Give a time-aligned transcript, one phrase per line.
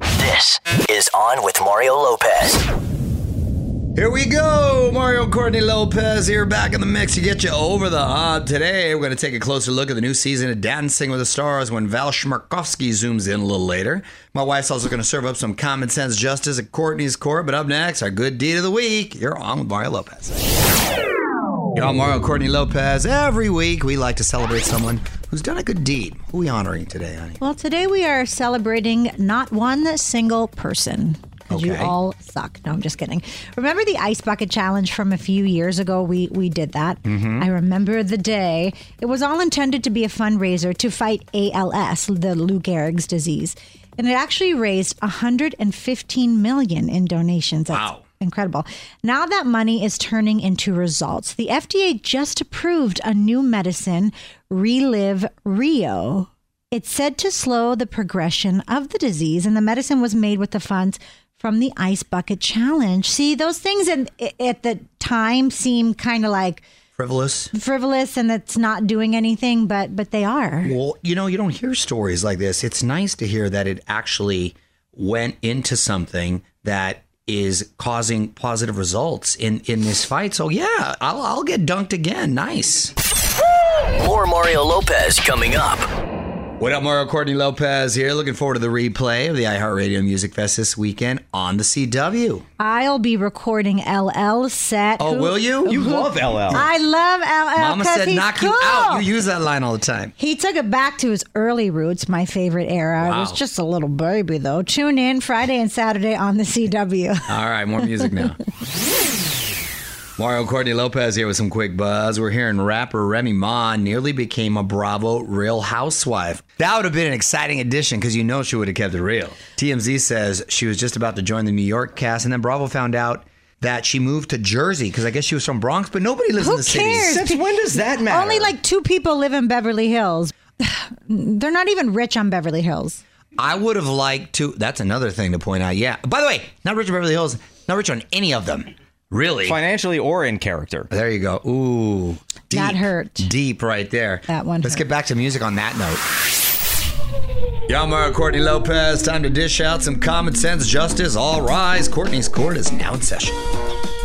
[0.00, 0.58] This
[0.90, 2.64] is On with Mario Lopez.
[3.94, 4.90] Here we go.
[4.92, 8.46] Mario Courtney Lopez here back in the mix to get you over the hump.
[8.46, 11.20] Today, we're going to take a closer look at the new season of Dancing with
[11.20, 14.02] the Stars when Val Chmerkovskiy zooms in a little later.
[14.32, 17.46] My wife's also going to serve up some common sense justice at Courtney's court.
[17.46, 19.14] But up next, our good deed of the week.
[19.14, 20.28] You're on with Mario Lopez.
[21.76, 23.06] Y'all, Mario Courtney Lopez.
[23.06, 25.00] Every week, we like to celebrate someone
[25.34, 26.14] who's done a good deed.
[26.30, 27.34] Who are we honoring today, honey?
[27.40, 31.16] Well, today we are celebrating not one single person.
[31.40, 32.60] Because you all suck.
[32.64, 33.20] No, I'm just kidding.
[33.56, 36.04] Remember the ice bucket challenge from a few years ago?
[36.04, 37.02] We we did that.
[37.02, 37.42] Mm-hmm.
[37.42, 38.74] I remember the day.
[39.00, 43.56] It was all intended to be a fundraiser to fight ALS, the Lou Gehrig's disease,
[43.98, 47.66] and it actually raised 115 million in donations.
[47.66, 48.03] That's Wow.
[48.20, 48.66] Incredible.
[49.02, 51.34] Now that money is turning into results.
[51.34, 54.12] The FDA just approved a new medicine,
[54.50, 56.30] Relive Rio.
[56.70, 60.50] It's said to slow the progression of the disease, and the medicine was made with
[60.50, 60.98] the funds
[61.38, 63.08] from the Ice Bucket Challenge.
[63.08, 64.08] See, those things in,
[64.40, 66.62] at the time seem kind of like
[66.96, 67.48] Frivolous.
[67.48, 70.64] frivolous and it's not doing anything, but but they are.
[70.68, 72.62] Well, you know, you don't hear stories like this.
[72.64, 74.54] It's nice to hear that it actually
[74.92, 80.34] went into something that is causing positive results in in this fight.
[80.34, 82.34] So yeah, I'll I'll get dunked again.
[82.34, 82.94] Nice.
[84.06, 85.78] More Mario Lopez coming up.
[86.58, 88.12] What up, Mario Courtney Lopez here.
[88.14, 92.42] Looking forward to the replay of the iHeartRadio Music Fest this weekend on the CW.
[92.58, 94.98] I'll be recording LL set.
[95.00, 95.70] Oh, will you?
[95.70, 96.56] You love LL.
[96.56, 97.60] I love LL.
[97.60, 98.58] Mama 'cause said he's knock you cool.
[98.62, 99.04] out.
[99.04, 100.14] You use that line all the time.
[100.16, 103.10] He took it back to his early roots, my favorite era.
[103.14, 103.34] I was Wow.
[103.36, 104.62] just a little baby, though.
[104.62, 107.10] Tune in Friday and Saturday on the CW.
[107.28, 108.36] All right, more music now.
[110.16, 112.20] Mario Courtney Lopez here with some quick buzz.
[112.20, 116.40] We're hearing rapper Remy Ma nearly became a Bravo Real Housewife.
[116.58, 119.02] That would have been an exciting addition because you know she would have kept it
[119.02, 119.28] real.
[119.56, 122.68] TMZ says she was just about to join the New York cast, and then Bravo
[122.68, 123.24] found out
[123.60, 126.46] that she moved to Jersey because I guess she was from Bronx, but nobody lives
[126.46, 126.84] in Who the city.
[126.84, 127.14] cares?
[127.14, 128.22] Since when does that matter?
[128.22, 130.32] Only like two people live in Beverly Hills.
[131.08, 133.02] They're not even rich on Beverly Hills.
[133.36, 134.52] I would have liked to.
[134.52, 135.74] That's another thing to point out.
[135.74, 135.96] Yeah.
[136.06, 137.36] By the way, not rich in Beverly Hills,
[137.66, 138.76] not rich on any of them.
[139.14, 139.48] Really.
[139.48, 140.86] financially or in character.
[140.90, 141.40] There you go.
[141.46, 142.16] Ooh.
[142.48, 143.14] Deep, That hurt.
[143.14, 144.20] Deep right there.
[144.26, 144.78] That one Let's hurt.
[144.78, 147.70] get back to music on that note.
[147.70, 149.02] Y'all, Mario Courtney Lopez.
[149.02, 151.16] Time to dish out some common sense justice.
[151.16, 151.88] All rise.
[151.88, 153.34] Courtney's court is now in session.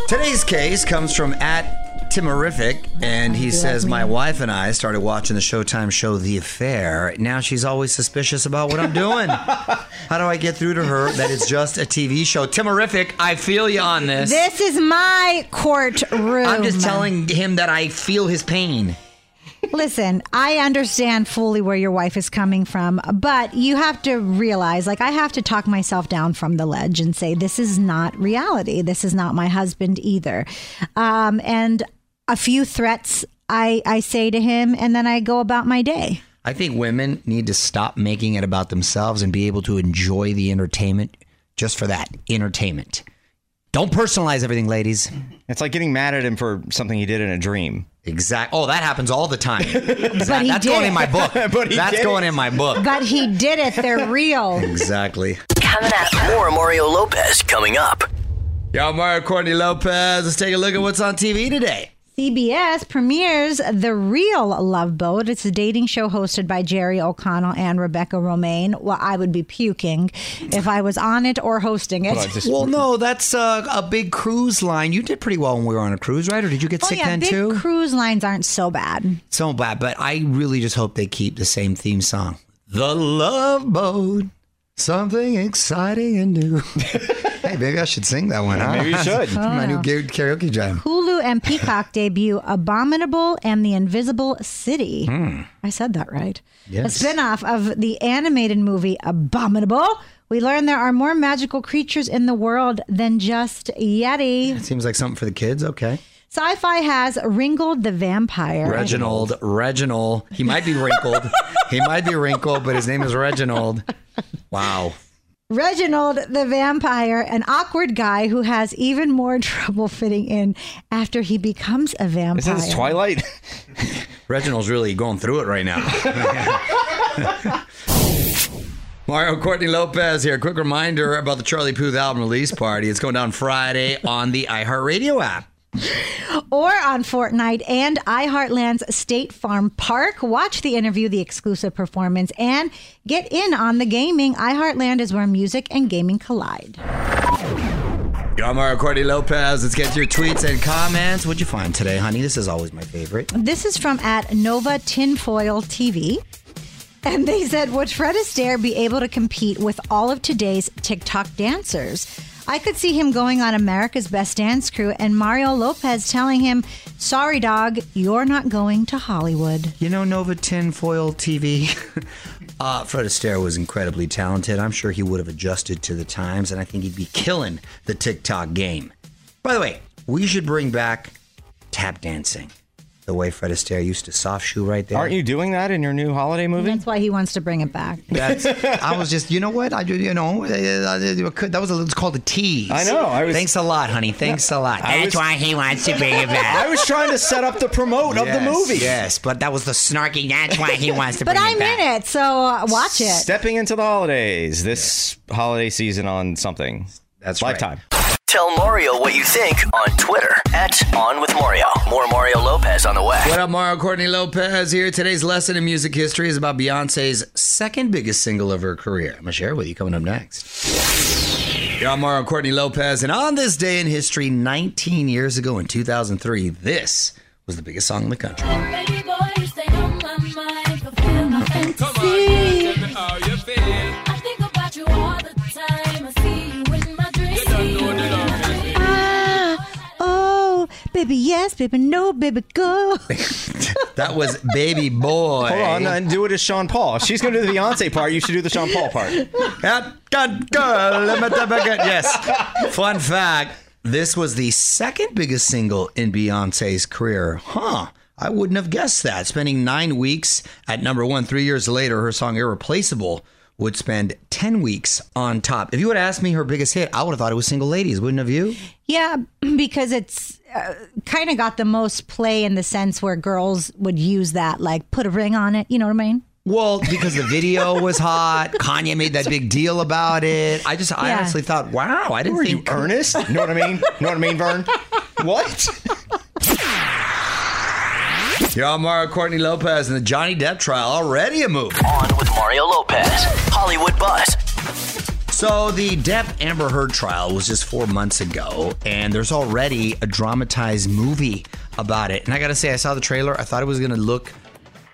[0.08, 5.34] Today's case comes from at Timorific, and he says, My wife and I started watching
[5.34, 7.14] the Showtime show The Affair.
[7.18, 9.28] Now she's always suspicious about what I'm doing.
[10.08, 12.46] How do I get through to her that it's just a TV show?
[12.46, 14.28] Timorific, I feel you on this.
[14.28, 16.46] This is my courtroom.
[16.46, 18.96] I'm just telling him that I feel his pain.
[19.72, 24.86] Listen, I understand fully where your wife is coming from, but you have to realize,
[24.86, 28.16] like, I have to talk myself down from the ledge and say, this is not
[28.18, 28.82] reality.
[28.82, 30.44] This is not my husband either.
[30.96, 31.82] Um, and
[32.30, 36.22] a few threats I, I say to him, and then I go about my day.
[36.44, 40.32] I think women need to stop making it about themselves and be able to enjoy
[40.34, 41.16] the entertainment
[41.56, 43.02] just for that entertainment.
[43.72, 45.10] Don't personalize everything, ladies.
[45.48, 47.86] It's like getting mad at him for something he did in a dream.
[48.04, 48.58] Exactly.
[48.58, 49.64] Oh, that happens all the time.
[49.72, 50.88] But he That's did going it.
[50.88, 51.32] in my book.
[51.52, 52.28] But he That's did going it.
[52.28, 52.84] in my book.
[52.84, 53.74] But he did it.
[53.74, 54.58] They're real.
[54.58, 55.38] Exactly.
[55.60, 56.30] Coming up.
[56.30, 58.04] More Mario Lopez coming up.
[58.72, 60.24] Y'all, Mario Courtney Lopez.
[60.24, 61.90] Let's take a look at what's on TV today.
[62.20, 65.30] CBS premieres The Real Love Boat.
[65.30, 68.78] It's a dating show hosted by Jerry O'Connell and Rebecca Romijn.
[68.78, 70.10] Well, I would be puking
[70.52, 72.12] if I was on it or hosting it.
[72.12, 74.92] Hold on, just- Well, no, that's uh, a big cruise line.
[74.92, 76.44] You did pretty well when we were on a cruise, right?
[76.44, 77.54] Or did you get oh sick yeah, then big too?
[77.58, 79.16] cruise lines aren't so bad.
[79.30, 82.36] so bad, but I really just hope they keep the same theme song.
[82.68, 84.24] The Love Boat.
[84.76, 86.60] Something exciting and new.
[87.50, 88.58] hey, maybe I should sing that one.
[88.60, 88.72] Huh?
[88.72, 89.32] Maybe you should.
[89.34, 90.80] My new karaoke jam.
[90.80, 95.06] Hulu and Peacock debut Abominable and the Invisible City.
[95.06, 95.42] Hmm.
[95.62, 96.40] I said that right.
[96.68, 97.00] Yes.
[97.00, 99.86] A spinoff of the animated movie Abominable.
[100.28, 104.56] We learn there are more magical creatures in the world than just Yeti.
[104.56, 105.64] It Seems like something for the kids.
[105.64, 105.98] Okay.
[106.30, 108.70] Syfy has Ringold the Vampire.
[108.70, 110.22] Reginald, Reginald.
[110.30, 111.28] He might be wrinkled.
[111.70, 113.82] he might be wrinkled, but his name is Reginald.
[114.52, 114.92] Wow.
[115.50, 120.54] Reginald the Vampire, an awkward guy who has even more trouble fitting in
[120.92, 122.56] after he becomes a vampire.
[122.56, 123.24] Is this Twilight?
[124.28, 125.80] Reginald's really going through it right now.
[129.08, 130.38] Mario Courtney Lopez here.
[130.38, 132.88] Quick reminder about the Charlie Puth album release party.
[132.88, 135.49] It's going down Friday on the iHeartRadio app.
[136.50, 140.22] Or on Fortnite and iHeartland's State Farm Park.
[140.22, 142.70] Watch the interview, the exclusive performance, and
[143.06, 144.34] get in on the gaming.
[144.34, 146.76] iHeartland is where music and gaming collide.
[148.36, 149.62] Yo, Mario Courtney Lopez.
[149.62, 151.26] Let's get your tweets and comments.
[151.26, 152.22] What'd you find today, honey?
[152.22, 153.30] This is always my favorite.
[153.36, 156.18] This is from at Nova Tinfoil TV.
[157.02, 161.34] And they said, Would Fred Astaire be able to compete with all of today's TikTok
[161.36, 162.06] dancers?
[162.50, 166.64] I could see him going on America's Best Dance Crew and Mario Lopez telling him,
[166.98, 169.72] Sorry, dog, you're not going to Hollywood.
[169.78, 171.68] You know Nova Tinfoil TV?
[172.60, 174.58] uh, Fred Astaire was incredibly talented.
[174.58, 177.60] I'm sure he would have adjusted to the times, and I think he'd be killing
[177.84, 178.92] the TikTok game.
[179.44, 181.10] By the way, we should bring back
[181.70, 182.50] tap dancing.
[183.10, 184.96] The way Fred Astaire used to soft shoe right there.
[184.96, 186.70] Aren't you doing that in your new holiday movie?
[186.70, 187.98] That's why he wants to bring it back.
[188.08, 188.46] That's.
[188.46, 189.72] I was just, you know what?
[189.72, 192.70] I, you know, uh, that was a, it's called a tease.
[192.70, 194.12] I know, I was- Thanks a lot, honey.
[194.12, 194.84] Thanks a lot.
[194.84, 196.64] I That's was- why he wants to bring it back.
[196.64, 198.78] I was trying to set up the promote of the movie.
[198.78, 200.28] Yes, but that was the snarky.
[200.28, 201.78] That's why he wants to But bring I'm it back.
[201.80, 203.06] in it, so uh, watch it.
[203.10, 206.86] Stepping into the holidays this holiday season on something.
[207.18, 207.58] That's right.
[208.30, 208.30] Lifetime.
[208.30, 211.66] Tell Mario what you think on Twitter at On With Mario.
[211.88, 213.20] More Mario Lopez on the way.
[213.26, 214.90] What up, Mario Courtney Lopez here.
[214.90, 219.12] Today's lesson in music history is about Beyonce's second biggest single of her career.
[219.12, 221.80] I'm going to share it with you coming up next.
[221.80, 225.66] Yeah, I'm Mario Courtney Lopez, and on this day in history, 19 years ago in
[225.66, 227.14] 2003, this
[227.46, 228.46] was the biggest song in the country.
[228.48, 228.80] Ah,
[241.00, 242.96] baby, yes, baby, no, baby, go.
[243.96, 245.48] That was Baby Boy.
[245.48, 246.96] Hold on and do it as Sean Paul.
[246.96, 249.12] If she's going to do the Beyonce part, you should do the Sean Paul part.
[249.62, 251.78] Hot God girl, let me tell you again.
[251.78, 252.74] Yes.
[252.74, 253.52] Fun fact
[253.82, 257.36] this was the second biggest single in Beyonce's career.
[257.36, 257.88] Huh.
[258.16, 259.26] I wouldn't have guessed that.
[259.26, 263.24] Spending nine weeks at number one, three years later, her song Irreplaceable
[263.60, 265.72] would spend 10 weeks on top.
[265.72, 267.46] If you would have asked me her biggest hit, I would have thought it was
[267.46, 268.56] Single Ladies, wouldn't have you?
[268.88, 269.16] Yeah,
[269.56, 270.74] because it's uh,
[271.04, 274.90] kind of got the most play in the sense where girls would use that, like
[274.90, 275.66] put a ring on it.
[275.68, 276.22] You know what I mean?
[276.46, 280.66] Well, because the video was hot, Kanye made that big deal about it.
[280.66, 281.18] I just, I Yeah.
[281.18, 282.72] honestly thought, wow, I didn't Were you think.
[282.72, 283.14] earnest?
[283.28, 283.76] You know what I mean?
[283.76, 284.64] You know what I mean, Vern?
[285.22, 285.68] What?
[288.48, 291.76] Yo, I'm Mario Courtney Lopez and the Johnny Depp trial already a movie.
[291.86, 293.06] On with Mario Lopez.
[293.52, 294.26] Hollywood Buzz.
[295.32, 300.06] So the Depp Amber Heard trial was just four months ago, and there's already a
[300.06, 301.46] dramatized movie
[301.78, 302.24] about it.
[302.24, 303.38] And I gotta say, I saw the trailer.
[303.40, 304.32] I thought it was gonna look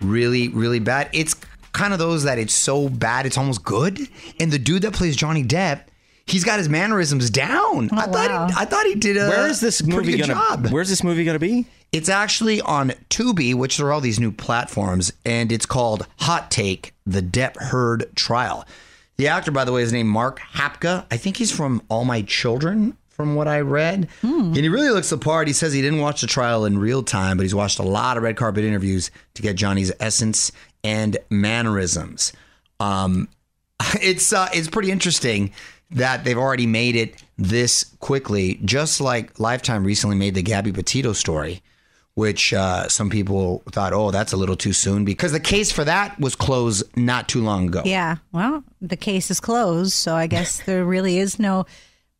[0.02, 1.08] really, really bad.
[1.14, 1.34] It's
[1.72, 3.98] kind of those that it's so bad it's almost good.
[4.38, 5.82] And the dude that plays Johnny Depp,
[6.26, 7.90] he's got his mannerisms down.
[7.92, 8.48] I thought wow.
[8.48, 10.34] he, I thought he did a Where is this pretty movie good gonna?
[10.34, 10.66] job.
[10.72, 11.66] Where's this movie gonna be?
[11.92, 16.94] It's actually on Tubi, which are all these new platforms, and it's called Hot Take:
[17.06, 18.66] The Depp Heard Trial.
[19.16, 21.06] The actor, by the way, is named Mark Hapka.
[21.10, 24.08] I think he's from All My Children, from what I read.
[24.48, 25.46] And he really looks the part.
[25.46, 28.18] He says he didn't watch the trial in real time, but he's watched a lot
[28.18, 30.52] of red carpet interviews to get Johnny's essence
[30.84, 32.34] and mannerisms.
[32.78, 33.28] Um,
[34.02, 35.52] it's uh, it's pretty interesting
[35.90, 41.12] that they've already made it this quickly, just like Lifetime recently made the Gabby Petito
[41.12, 41.62] story,
[42.14, 45.84] which uh, some people thought, oh, that's a little too soon because the case for
[45.84, 47.82] that was closed not too long ago.
[47.84, 48.16] Yeah.
[48.32, 51.66] Well, the case is closed, so I guess there really is no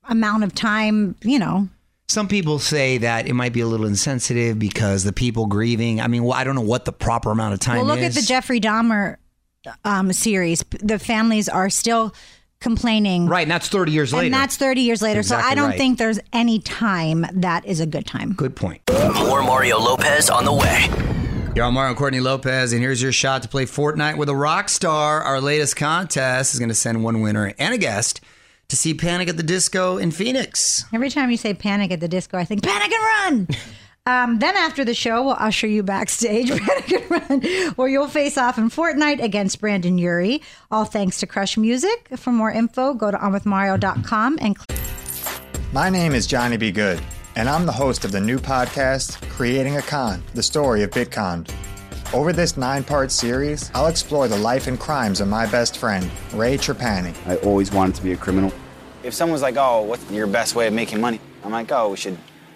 [0.09, 1.69] amount of time, you know.
[2.09, 6.01] Some people say that it might be a little insensitive because the people grieving.
[6.01, 8.17] I mean, well, I don't know what the proper amount of time Well, look is.
[8.17, 9.17] at the Jeffrey Dahmer
[9.85, 10.65] um, series.
[10.71, 12.15] The families are still
[12.67, 13.27] complaining.
[13.29, 14.27] Right, and that's 30 years later.
[14.27, 15.23] And that's 30 years later.
[15.23, 15.79] so I don't right.
[15.79, 18.33] think there's any time that is a good time.
[18.33, 18.83] Good point.
[18.91, 20.89] More Mario Lopez on the way.
[21.55, 24.69] You're on Mario Courtney Lopez, and here's your shot to play Fortnite with a rock
[24.69, 25.23] star.
[25.23, 28.21] Our latest contest is going to send one winner and a guest
[28.69, 30.85] to see Panic at the Disco in Phoenix.
[30.93, 33.49] Every time you say panic at the disco, I think panic and run.
[34.07, 37.41] Um, then after the show, we'll usher you backstage, Panic and Run,
[37.75, 40.43] where you'll face off in Fortnite against Brendon Urie.
[40.71, 42.09] All thanks to Crush Music.
[42.17, 44.79] For more info, go to onwithmario.com and click.
[45.73, 46.71] My name is Johnny B.
[46.71, 47.03] Good,
[47.35, 51.51] and I'm the host of the new podcast, Creating a Con The Story of Bitcon.
[52.15, 56.09] Over this nine part series, I'll explore the life and crimes of my best friend,
[56.33, 57.13] Ray Trapani.
[57.27, 58.53] I always wanted to be a criminal.
[59.03, 61.19] If someone's like, oh, what's your best way of making money?
[61.43, 62.17] I'm like, oh, we should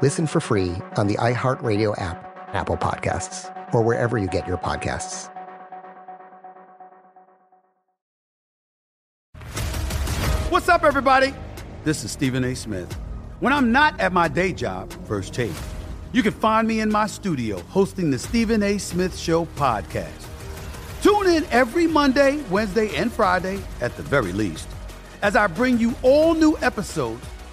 [0.00, 2.24] Listen for free on the iHeartRadio app,
[2.54, 5.28] Apple Podcasts, or wherever you get your podcasts.
[10.50, 11.34] What's up, everybody?
[11.82, 12.54] This is Stephen A.
[12.54, 12.92] Smith.
[13.40, 15.52] When I'm not at my day job, First Take,
[16.12, 18.78] you can find me in my studio hosting the Stephen A.
[18.78, 20.26] Smith Show podcast.
[21.02, 24.68] Tune in every Monday, Wednesday, and Friday, at the very least,
[25.22, 27.24] as I bring you all new episodes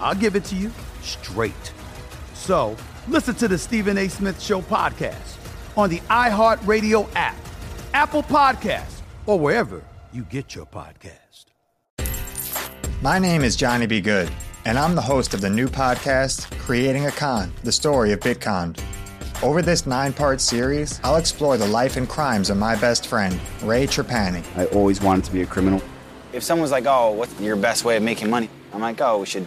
[0.00, 0.70] I'll give it to you
[1.02, 1.72] straight.
[2.34, 2.76] So
[3.08, 4.08] listen to the Stephen A.
[4.08, 5.36] Smith Show podcast
[5.76, 7.36] on the iHeartRadio app,
[7.92, 9.82] Apple Podcasts, or wherever
[10.12, 11.46] you get your podcast.
[13.02, 14.00] My name is Johnny B.
[14.00, 14.30] Good,
[14.64, 18.78] and I'm the host of the new podcast, Creating a Con The Story of Bitcon.
[19.42, 23.38] Over this nine part series, I'll explore the life and crimes of my best friend,
[23.62, 24.42] Ray Trapani.
[24.56, 25.82] I always wanted to be a criminal.
[26.32, 28.48] If someone's like, oh, what's your best way of making money?
[28.72, 29.46] I'm like, oh, we should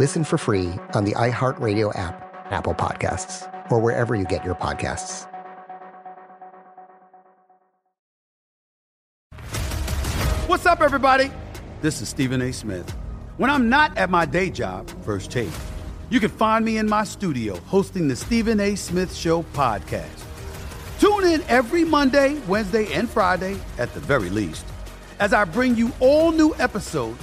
[0.00, 2.20] Listen for free on the iHeartRadio app,
[2.50, 5.28] Apple Podcasts, or wherever you get your podcasts.
[10.48, 11.30] What's up, everybody?
[11.80, 12.52] This is Stephen A.
[12.52, 12.90] Smith.
[13.36, 15.52] When I'm not at my day job, First Take,
[16.10, 18.74] you can find me in my studio hosting the Stephen A.
[18.74, 20.24] Smith Show podcast.
[20.98, 24.66] Tune in every Monday, Wednesday, and Friday, at the very least,
[25.20, 27.22] as I bring you all new episodes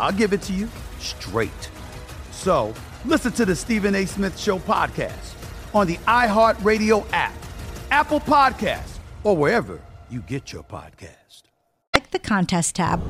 [0.00, 1.70] I'll give it to you straight.
[2.32, 4.06] So listen to the Stephen A.
[4.06, 5.34] Smith Show podcast
[5.74, 7.34] on the iHeartRadio app,
[7.90, 11.42] Apple Podcasts, or wherever you get your podcast.
[11.92, 13.00] Click the contest tab.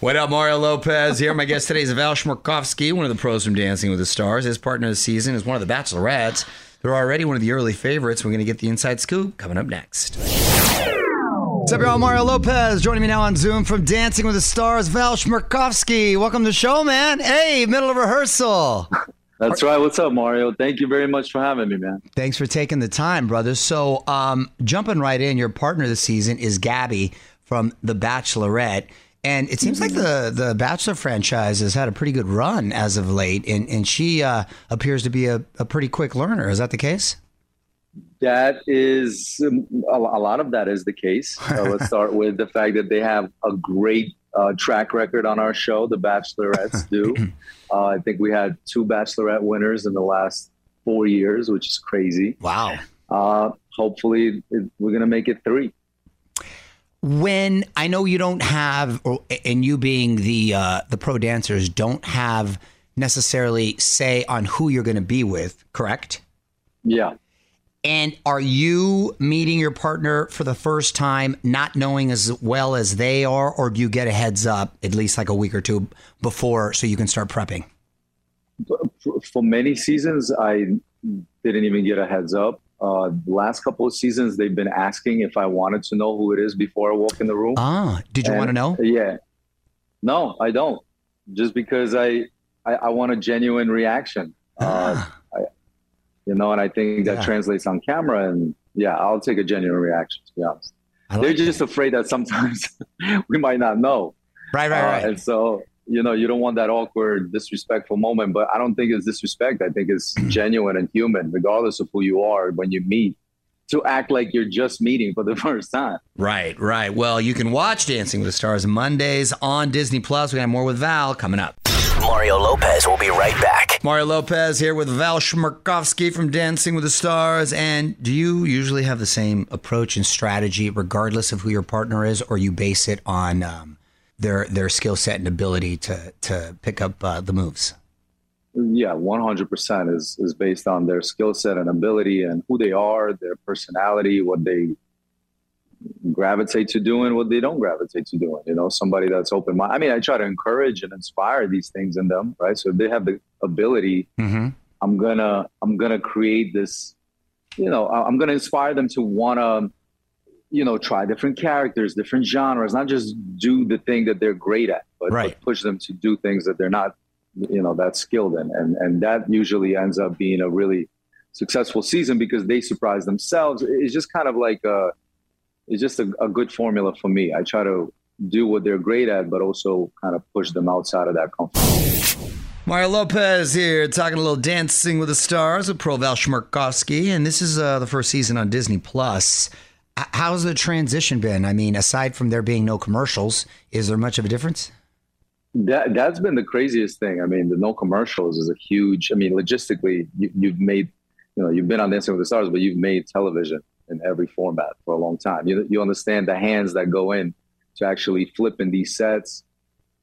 [0.00, 1.34] What up, Mario Lopez here.
[1.34, 4.44] My guest today is Val Chmerkovskiy, one of the pros from Dancing with the Stars.
[4.44, 6.44] His partner this season is one of the Bachelorettes.
[6.80, 8.24] They're already one of the early favorites.
[8.24, 10.16] We're going to get the inside scoop coming up next.
[10.16, 11.98] What's up, y'all?
[11.98, 14.86] Mario Lopez joining me now on Zoom from Dancing with the Stars.
[14.86, 17.18] Val Chmerkovskiy, welcome to the show, man.
[17.18, 18.88] Hey, middle of rehearsal.
[19.40, 19.76] That's right.
[19.76, 20.52] What's up, Mario?
[20.52, 22.00] Thank you very much for having me, man.
[22.14, 23.56] Thanks for taking the time, brother.
[23.56, 27.12] So, um, jumping right in, your partner this season is Gabby
[27.44, 28.86] from The Bachelorette.
[29.24, 32.96] And it seems like the, the Bachelor franchise has had a pretty good run as
[32.96, 36.48] of late, and, and she uh, appears to be a, a pretty quick learner.
[36.48, 37.16] Is that the case?
[38.20, 41.36] That is um, a, a lot of that is the case.
[41.36, 45.38] So let's start with the fact that they have a great uh, track record on
[45.38, 45.86] our show.
[45.86, 47.14] The Bachelorettes do.
[47.70, 50.50] Uh, I think we had two Bachelorette winners in the last
[50.86, 52.34] four years, which is crazy.
[52.40, 52.78] Wow.
[53.10, 54.42] Uh, hopefully,
[54.78, 55.74] we're gonna make it three.
[57.00, 61.68] When I know you don't have, or, and you being the uh, the pro dancers
[61.68, 62.60] don't have
[62.96, 66.20] necessarily say on who you're going to be with, correct?
[66.82, 67.14] Yeah.
[67.84, 72.96] And are you meeting your partner for the first time, not knowing as well as
[72.96, 75.60] they are, or do you get a heads up at least like a week or
[75.60, 75.86] two
[76.20, 77.64] before so you can start prepping?
[78.66, 80.66] For- For many seasons, I
[81.44, 82.60] didn't even get a heads up.
[82.80, 86.38] Uh, last couple of seasons, they've been asking if I wanted to know who it
[86.38, 87.54] is before I walk in the room.
[87.58, 88.76] Ah, did you And- want to know?
[88.80, 89.16] Yeah.
[90.02, 90.80] No, I don't.
[91.32, 92.26] Just because I
[92.64, 94.34] I, I want a genuine reaction.
[94.60, 95.40] Uh, I,
[96.26, 97.20] you know, and I think that Ah.
[97.20, 97.24] Yeah.
[97.26, 98.30] translates on camera.
[98.30, 100.22] And yeah, I'll take a genuine reaction.
[100.26, 100.72] To be honest,
[101.20, 102.64] they're just afraid that sometimes
[103.28, 104.14] we might not know.
[104.54, 105.04] Right, right, Uh, right.
[105.04, 108.32] And so you know, you don't want that awkward, disrespectful moment.
[108.32, 109.62] But I don't think it's disrespect.
[109.62, 112.50] I think it's genuine and human, regardless of who you are.
[112.50, 113.16] When you meet,
[113.68, 115.98] to act like you're just meeting for the first time.
[116.16, 116.92] Right, right.
[116.92, 120.32] Well, you can watch Dancing with the Stars Mondays on Disney Plus.
[120.32, 121.56] We have more with Val coming up.
[122.00, 123.80] Mario Lopez will be right back.
[123.82, 127.52] Mario Lopez here with Val Chmerkovskiy from Dancing with the Stars.
[127.52, 132.04] And do you usually have the same approach and strategy, regardless of who your partner
[132.04, 133.77] is, or you base it on um,
[134.18, 137.74] their their skill set and ability to to pick up uh, the moves?
[138.54, 143.12] Yeah, 100% is is based on their skill set and ability and who they are,
[143.12, 144.70] their personality, what they
[146.12, 148.42] gravitate to doing, what they don't gravitate to doing.
[148.46, 149.74] You know, somebody that's open minded.
[149.74, 152.58] I mean, I try to encourage and inspire these things in them, right?
[152.58, 154.48] So if they have the ability, Mm-hmm.
[154.80, 156.94] I'm gonna I'm gonna create this.
[157.56, 159.70] You know, I'm gonna inspire them to wanna,
[160.50, 164.70] you know, try different characters, different genres, not just do the thing that they're great
[164.70, 166.94] at, but, but push them to do things that they're not,
[167.34, 170.88] you know, that skilled in, and and that usually ends up being a really
[171.32, 173.62] successful season because they surprise themselves.
[173.62, 174.90] It's just kind of like a,
[175.68, 177.32] it's just a, a good formula for me.
[177.34, 177.92] I try to
[178.28, 181.60] do what they're great at, but also kind of push them outside of that comfort.
[181.60, 182.32] zone.
[182.66, 187.24] Mario Lopez here, talking a little Dancing with the Stars with Pro Val Chmerkovskiy, and
[187.24, 189.48] this is uh, the first season on Disney Plus.
[190.12, 191.44] How's the transition been?
[191.44, 194.70] I mean, aside from there being no commercials, is there much of a difference?
[195.54, 197.20] That that's been the craziest thing.
[197.22, 199.10] I mean, the no commercials is a huge.
[199.10, 200.88] I mean, logistically, you, you've made,
[201.36, 204.26] you know, you've been on Dancing with the Stars, but you've made television in every
[204.26, 205.48] format for a long time.
[205.48, 207.34] You you understand the hands that go in
[207.76, 209.42] to actually flipping these sets.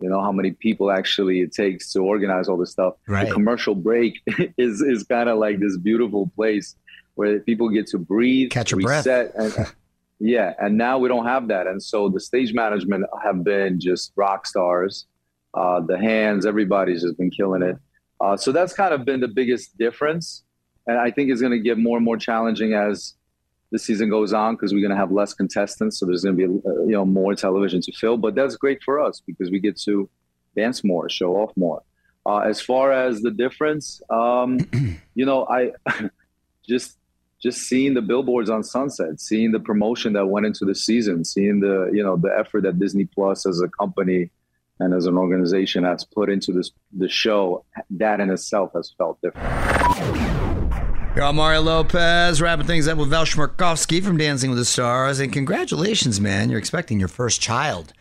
[0.02, 2.96] You know how many people actually it takes to organize all this stuff.
[3.08, 3.28] Right.
[3.28, 4.20] The commercial break
[4.58, 6.76] is is kind of like this beautiful place
[7.14, 9.06] where people get to breathe, Catch your breath.
[9.08, 9.54] and
[10.20, 10.54] yeah.
[10.60, 14.46] And now we don't have that, and so the stage management have been just rock
[14.46, 15.08] stars.
[15.54, 17.78] Uh, the hands, everybody's just been killing it.
[18.20, 20.44] Uh, so that's kind of been the biggest difference,
[20.88, 23.16] and I think it's going to get more and more challenging as
[23.72, 26.00] the season goes on because we're going to have less contestants.
[26.00, 28.82] So there's going to be uh, you know more television to fill, but that's great
[28.84, 30.10] for us because we get to
[30.56, 31.82] dance more, show off more.
[32.26, 34.60] Uh, as far as the difference, um,
[35.16, 35.72] you know, I
[36.68, 36.98] just
[37.46, 41.60] just seeing the billboards on Sunset, seeing the promotion that went into the season, seeing
[41.60, 44.32] the you know the effort that Disney Plus as a company
[44.80, 49.22] and as an organization has put into this the show, that in itself has felt
[49.22, 49.48] different.
[51.16, 55.20] You're on Mario Lopez, wrapping things up with Val Chmerkovskiy from Dancing with the Stars,
[55.20, 56.50] and congratulations, man!
[56.50, 57.94] You're expecting your first child.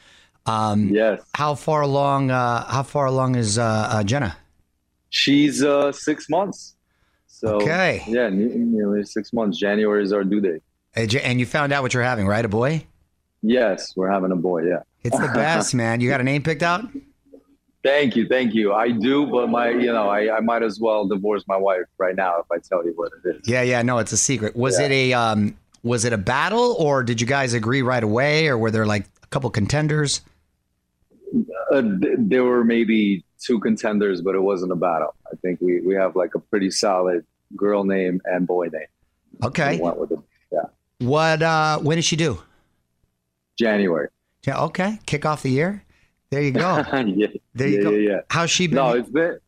[0.47, 1.21] Um, yes.
[1.35, 2.31] How far along?
[2.31, 4.39] Uh, how far along is uh, uh, Jenna?
[5.11, 6.77] She's uh, six months.
[7.35, 8.03] So Okay.
[8.07, 9.59] yeah, nearly six months.
[9.59, 10.63] January is our due date.
[10.95, 12.45] And you found out what you're having, right?
[12.45, 12.87] A boy?
[13.43, 14.63] Yes, we're having a boy.
[14.69, 14.83] Yeah.
[15.03, 16.01] It's the best, man.
[16.01, 16.87] You got a name picked out?
[17.83, 18.73] Thank you, thank you.
[18.73, 22.17] I do, but my, you know, I, I might as well divorce my wife right
[22.17, 23.47] now if I tell you what it is.
[23.47, 23.83] Yeah, yeah.
[23.83, 24.57] No, it's a secret.
[24.57, 24.87] Was Yeah.
[24.87, 28.57] it a um, was it a battle, or did you guys agree right away, or
[28.57, 30.23] were there like a couple contenders?
[31.75, 35.15] Uh, th- there were maybe two contenders, but it wasn't a battle.
[35.31, 37.25] I think we, we have like a pretty solid
[37.57, 38.87] girl name and boy name.
[39.43, 39.77] Okay.
[39.77, 40.19] We went with it.
[40.53, 40.63] Yeah.
[40.99, 41.43] What?
[41.43, 42.41] uh When did she do?
[43.59, 44.09] January.
[44.47, 44.63] Yeah.
[44.65, 44.99] Okay.
[45.07, 45.85] Kick off the year.
[46.31, 46.85] There you go.
[46.93, 47.27] yeah.
[47.55, 47.91] There you yeah, go.
[47.91, 48.21] Yeah, yeah.
[48.31, 48.77] How's she been?
[48.77, 49.39] No, it's been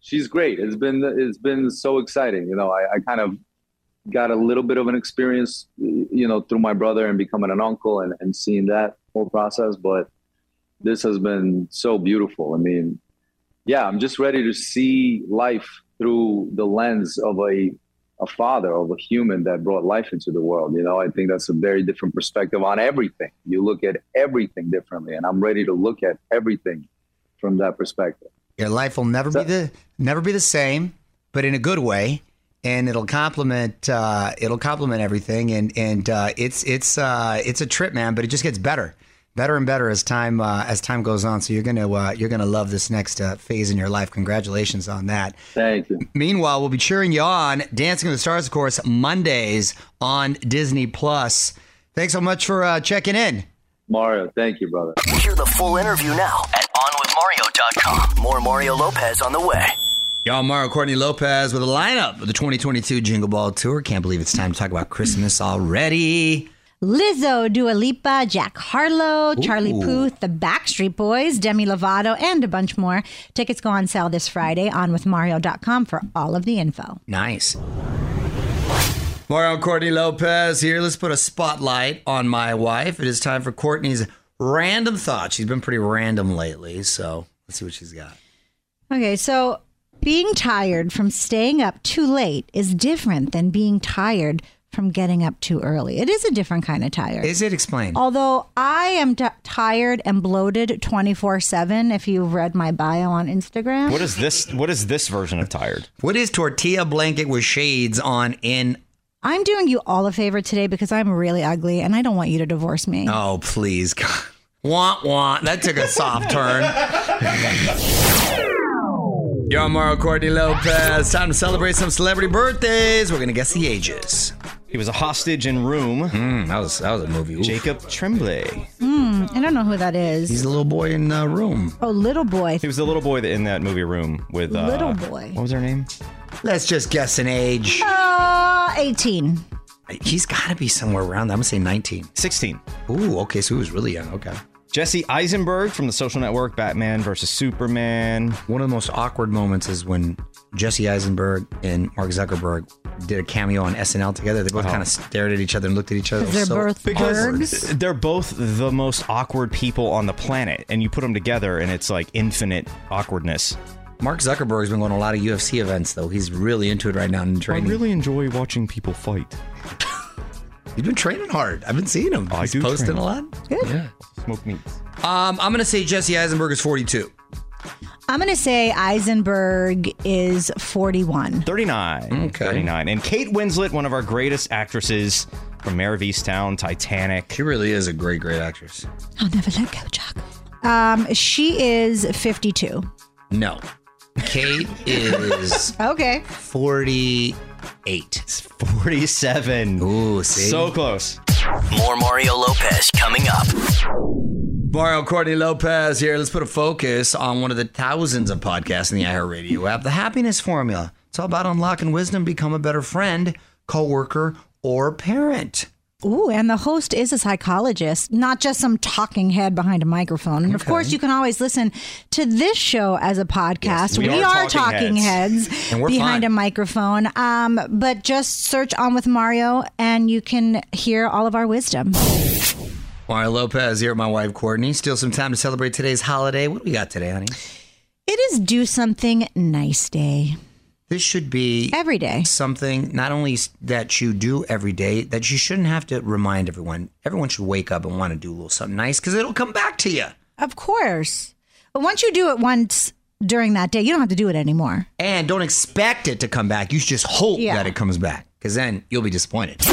[0.00, 0.58] she's great.
[0.58, 2.46] It's been it's been so exciting.
[2.48, 3.36] You know, I, I kind of
[4.10, 7.60] got a little bit of an experience, you know, through my brother and becoming an
[7.60, 9.76] uncle and, and seeing that whole process.
[9.76, 10.10] But
[10.80, 12.54] this has been so beautiful.
[12.54, 12.98] I mean,
[13.64, 17.70] yeah, I'm just ready to see life through the lens of a
[18.20, 20.74] a father, of a human that brought life into the world.
[20.74, 23.30] You know, I think that's a very different perspective on everything.
[23.46, 26.86] You look at everything differently, and I'm ready to look at everything
[27.40, 28.28] from that perspective.
[28.58, 30.94] Your life will never be the never be the same,
[31.32, 32.20] but in a good way,
[32.62, 37.66] and it'll complement uh, it'll complement everything, and and uh, it's it's uh, it's a
[37.66, 38.14] trip, man.
[38.14, 38.94] But it just gets better,
[39.40, 41.40] better and better as time uh, as time goes on.
[41.40, 44.10] So you're gonna uh, you're gonna love this next uh, phase in your life.
[44.10, 45.34] Congratulations on that.
[45.54, 45.98] Thank you.
[46.12, 47.62] Meanwhile, we'll be cheering you on.
[47.72, 51.54] Dancing with the Stars, of course, Mondays on Disney Plus.
[51.94, 53.44] Thanks so much for uh, checking in.
[53.88, 54.92] Mario, thank you, brother.
[55.22, 58.22] Hear the full interview now at OnWithMario.com.
[58.22, 59.64] More Mario Lopez on the way.
[60.26, 63.80] Y'all, Mario Courtney Lopez with a lineup of the 2022 Jingle Ball Tour.
[63.80, 66.50] Can't believe it's time to talk about Christmas already.
[66.82, 72.78] Lizzo, Dua Lipa, Jack Harlow, Charlie Puth, the Backstreet Boys, Demi Lovato, and a bunch
[72.78, 73.02] more.
[73.34, 76.98] Tickets go on sale this Friday on with withmario.com for all of the info.
[77.06, 77.54] Nice.
[79.28, 80.80] Mario Courtney Lopez here.
[80.80, 82.98] Let's put a spotlight on my wife.
[82.98, 84.06] It is time for Courtney's
[84.38, 85.34] random thought.
[85.34, 88.16] She's been pretty random lately, so let's see what she's got.
[88.90, 89.60] Okay, so
[90.00, 95.38] being tired from staying up too late is different than being tired from getting up
[95.40, 95.98] too early.
[95.98, 97.24] It is a different kind of tired.
[97.24, 97.96] Is it explained?
[97.96, 103.26] Although I am t- tired and bloated 24 7, if you've read my bio on
[103.26, 103.90] Instagram.
[103.90, 104.52] What is this?
[104.52, 105.88] What is this version of tired?
[106.00, 108.76] What is tortilla blanket with shades on in?
[109.22, 112.30] I'm doing you all a favor today because I'm really ugly and I don't want
[112.30, 113.06] you to divorce me.
[113.10, 113.94] Oh, please.
[114.62, 115.44] Want, want.
[115.44, 116.62] That took a soft turn.
[119.50, 121.10] Yo, I'm Mario Courtney Lopez.
[121.10, 123.10] Time to celebrate some celebrity birthdays.
[123.10, 124.32] We're going to guess the ages.
[124.70, 126.08] He was a hostage in Room.
[126.10, 127.34] Mm, that was that was a movie.
[127.34, 127.42] Oof.
[127.42, 128.68] Jacob Tremblay.
[128.78, 130.28] Hmm, I don't know who that is.
[130.28, 131.76] He's the little boy in uh, Room.
[131.82, 132.58] Oh, little boy.
[132.58, 135.32] He was the little boy in that movie Room with uh, Little boy.
[135.34, 135.86] What was her name?
[136.44, 137.82] Let's just guess an age.
[137.84, 139.40] Uh, 18.
[140.02, 141.34] He's got to be somewhere around that.
[141.34, 142.08] I'm going to say 19.
[142.14, 142.60] 16.
[142.90, 143.40] Ooh, okay.
[143.40, 144.08] So he was really young.
[144.14, 144.34] Okay.
[144.72, 148.30] Jesse Eisenberg from The Social Network, Batman versus Superman.
[148.46, 150.16] One of the most awkward moments is when
[150.54, 152.70] Jesse Eisenberg and Mark Zuckerberg
[153.08, 154.44] did a cameo on SNL together.
[154.44, 154.70] They both Uh-huh.
[154.74, 156.22] kind of stared at each other and looked at each other.
[156.22, 160.64] It was They're so both Because they're both the most awkward people on the planet,
[160.68, 163.56] and you put them together, and it's like infinite awkwardness.
[164.02, 166.08] Mark Zuckerberg's been going to a lot of UFC events, though.
[166.08, 167.68] He's really into it right now and I training.
[167.68, 169.34] really enjoy watching people fight.
[170.76, 171.64] He's been training hard.
[171.64, 172.28] I've been seeing him.
[172.32, 172.98] I He's do posting train.
[172.98, 173.48] a lot.
[173.48, 173.68] Good.
[173.68, 173.88] Yeah.
[174.24, 174.80] Smoke meats.
[175.04, 177.10] Um, I'm going to say Jesse Eisenberg is 42.
[178.08, 181.42] I'm going to say Eisenberg is 41.
[181.42, 182.02] 39.
[182.26, 182.44] Okay.
[182.44, 182.88] 39.
[182.88, 185.26] And Kate Winslet, one of our greatest actresses
[185.62, 187.32] from Mare of Easttown, Titanic.
[187.32, 188.86] She really is a great, great actress.
[189.20, 190.16] I'll never let go, Chuck.
[190.64, 192.82] Um, she is 52.
[193.30, 193.60] No.
[194.24, 196.20] Kate is Okay.
[196.26, 197.34] 48.
[197.60, 199.82] 47.
[199.82, 200.48] Ooh, see?
[200.48, 201.20] So close.
[201.76, 203.46] More Mario Lopez coming up.
[204.72, 206.16] Mario Courtney Lopez here.
[206.16, 209.82] Let's put a focus on one of the thousands of podcasts in the iHeartRadio app,
[209.82, 210.92] the Happiness Formula.
[211.08, 215.66] It's all about unlocking wisdom, become a better friend, coworker, or parent.
[216.04, 220.44] Ooh, and the host is a psychologist, not just some talking head behind a microphone.
[220.44, 221.72] And of course, you can always listen
[222.12, 223.98] to this show as a podcast.
[223.98, 225.48] we we, are are, talking heads.
[225.48, 226.32] heads, And we're behind fun.
[226.32, 227.08] a microphone.
[227.16, 231.92] Um, but just search on with Mario, and you can hear all of our wisdom.
[233.08, 234.72] Mario Lopez here with my wife, Courtney.
[234.72, 236.48] Still some time to celebrate today's holiday.
[236.48, 237.26] What do we got today, honey?
[238.06, 240.36] It is Do Something Nice Day
[240.90, 242.24] This should be every day.
[242.24, 246.90] something not only that you do every day, that you shouldn't have to remind everyone.
[247.04, 249.52] Everyone should wake up and want to do a little something nice because it'll come
[249.52, 250.06] back to you.
[250.36, 251.36] Of course.
[251.72, 252.92] But once you do it once
[253.24, 254.88] during that day, you don't have to do it anymore.
[254.98, 256.72] And don't expect it to come back.
[256.72, 257.54] You should just hope Yeah.
[257.54, 259.64] that it comes back because then you'll be disappointed.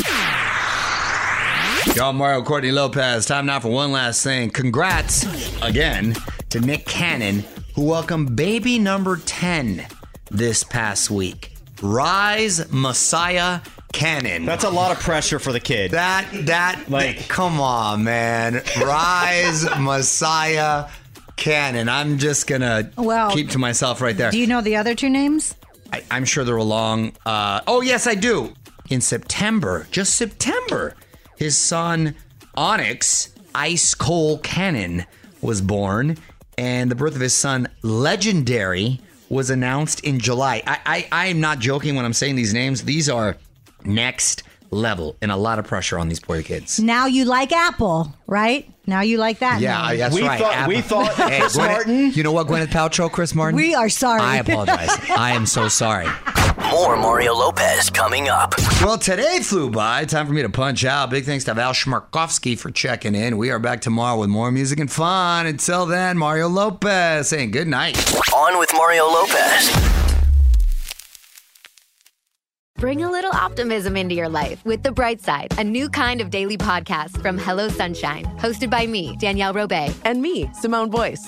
[1.96, 3.26] Y'all, Mario Courtney Lopez.
[3.26, 4.52] Time now for one last thing.
[4.52, 5.26] Congrats
[5.64, 6.16] again
[6.50, 9.84] to Nick Cannon, who welcomed baby number 10
[10.30, 11.54] this past week.
[11.82, 13.62] Rise Messiah
[13.94, 14.46] Cannon.
[14.46, 15.92] That's a lot of pressure for the kid.
[15.92, 18.62] That that like come on, man.
[18.82, 20.90] Rise Messiah
[21.36, 21.88] Cannon.
[21.88, 24.32] I'm just gonna Well, keep to myself right there.
[24.32, 25.56] Do you know the other two names?
[25.94, 27.14] I, I'm sure they're along.
[27.26, 28.54] Uh, oh yes, I do.
[28.90, 30.96] In September, just September,
[31.38, 32.16] his son
[32.56, 35.06] Onyx Ice Cold Cannon
[35.42, 36.18] was born,
[36.58, 40.62] and the birth of his son Legendary was announced in July.
[40.66, 42.84] I, I I am not joking when I'm saying these names.
[42.84, 43.38] These are
[43.84, 46.80] next level, and a lot of pressure on these poor kids.
[46.80, 48.70] Now you like Apple, right?
[48.86, 49.60] Now you like that.
[49.62, 49.98] Yeah, name.
[50.00, 50.40] that's We right.
[50.40, 53.56] thought- we thought hey, Chris Gwyneth- Martin- You know what, Gwyneth Paltrow, Chris Martin?
[53.58, 54.22] We are sorry.
[54.22, 54.90] I apologize.
[55.10, 56.08] I am so sorry.
[56.72, 58.54] More Mario Lopez coming up.
[58.82, 60.06] Well, today flew by.
[60.06, 61.10] Time for me to punch out.
[61.10, 63.38] Big thanks to Val Chmerkovskiy for checking in.
[63.38, 65.46] We are back tomorrow with more music and fun.
[65.46, 67.98] Until then, Mario Lopez saying good night.
[68.34, 69.72] On with Mario Lopez.
[72.78, 76.30] Bring a little optimism into your life with The Bright Side, a new kind of
[76.30, 79.92] daily podcast from Hello Sunshine, hosted by me, Danielle Robay.
[80.06, 81.28] And me, Simone Boyce.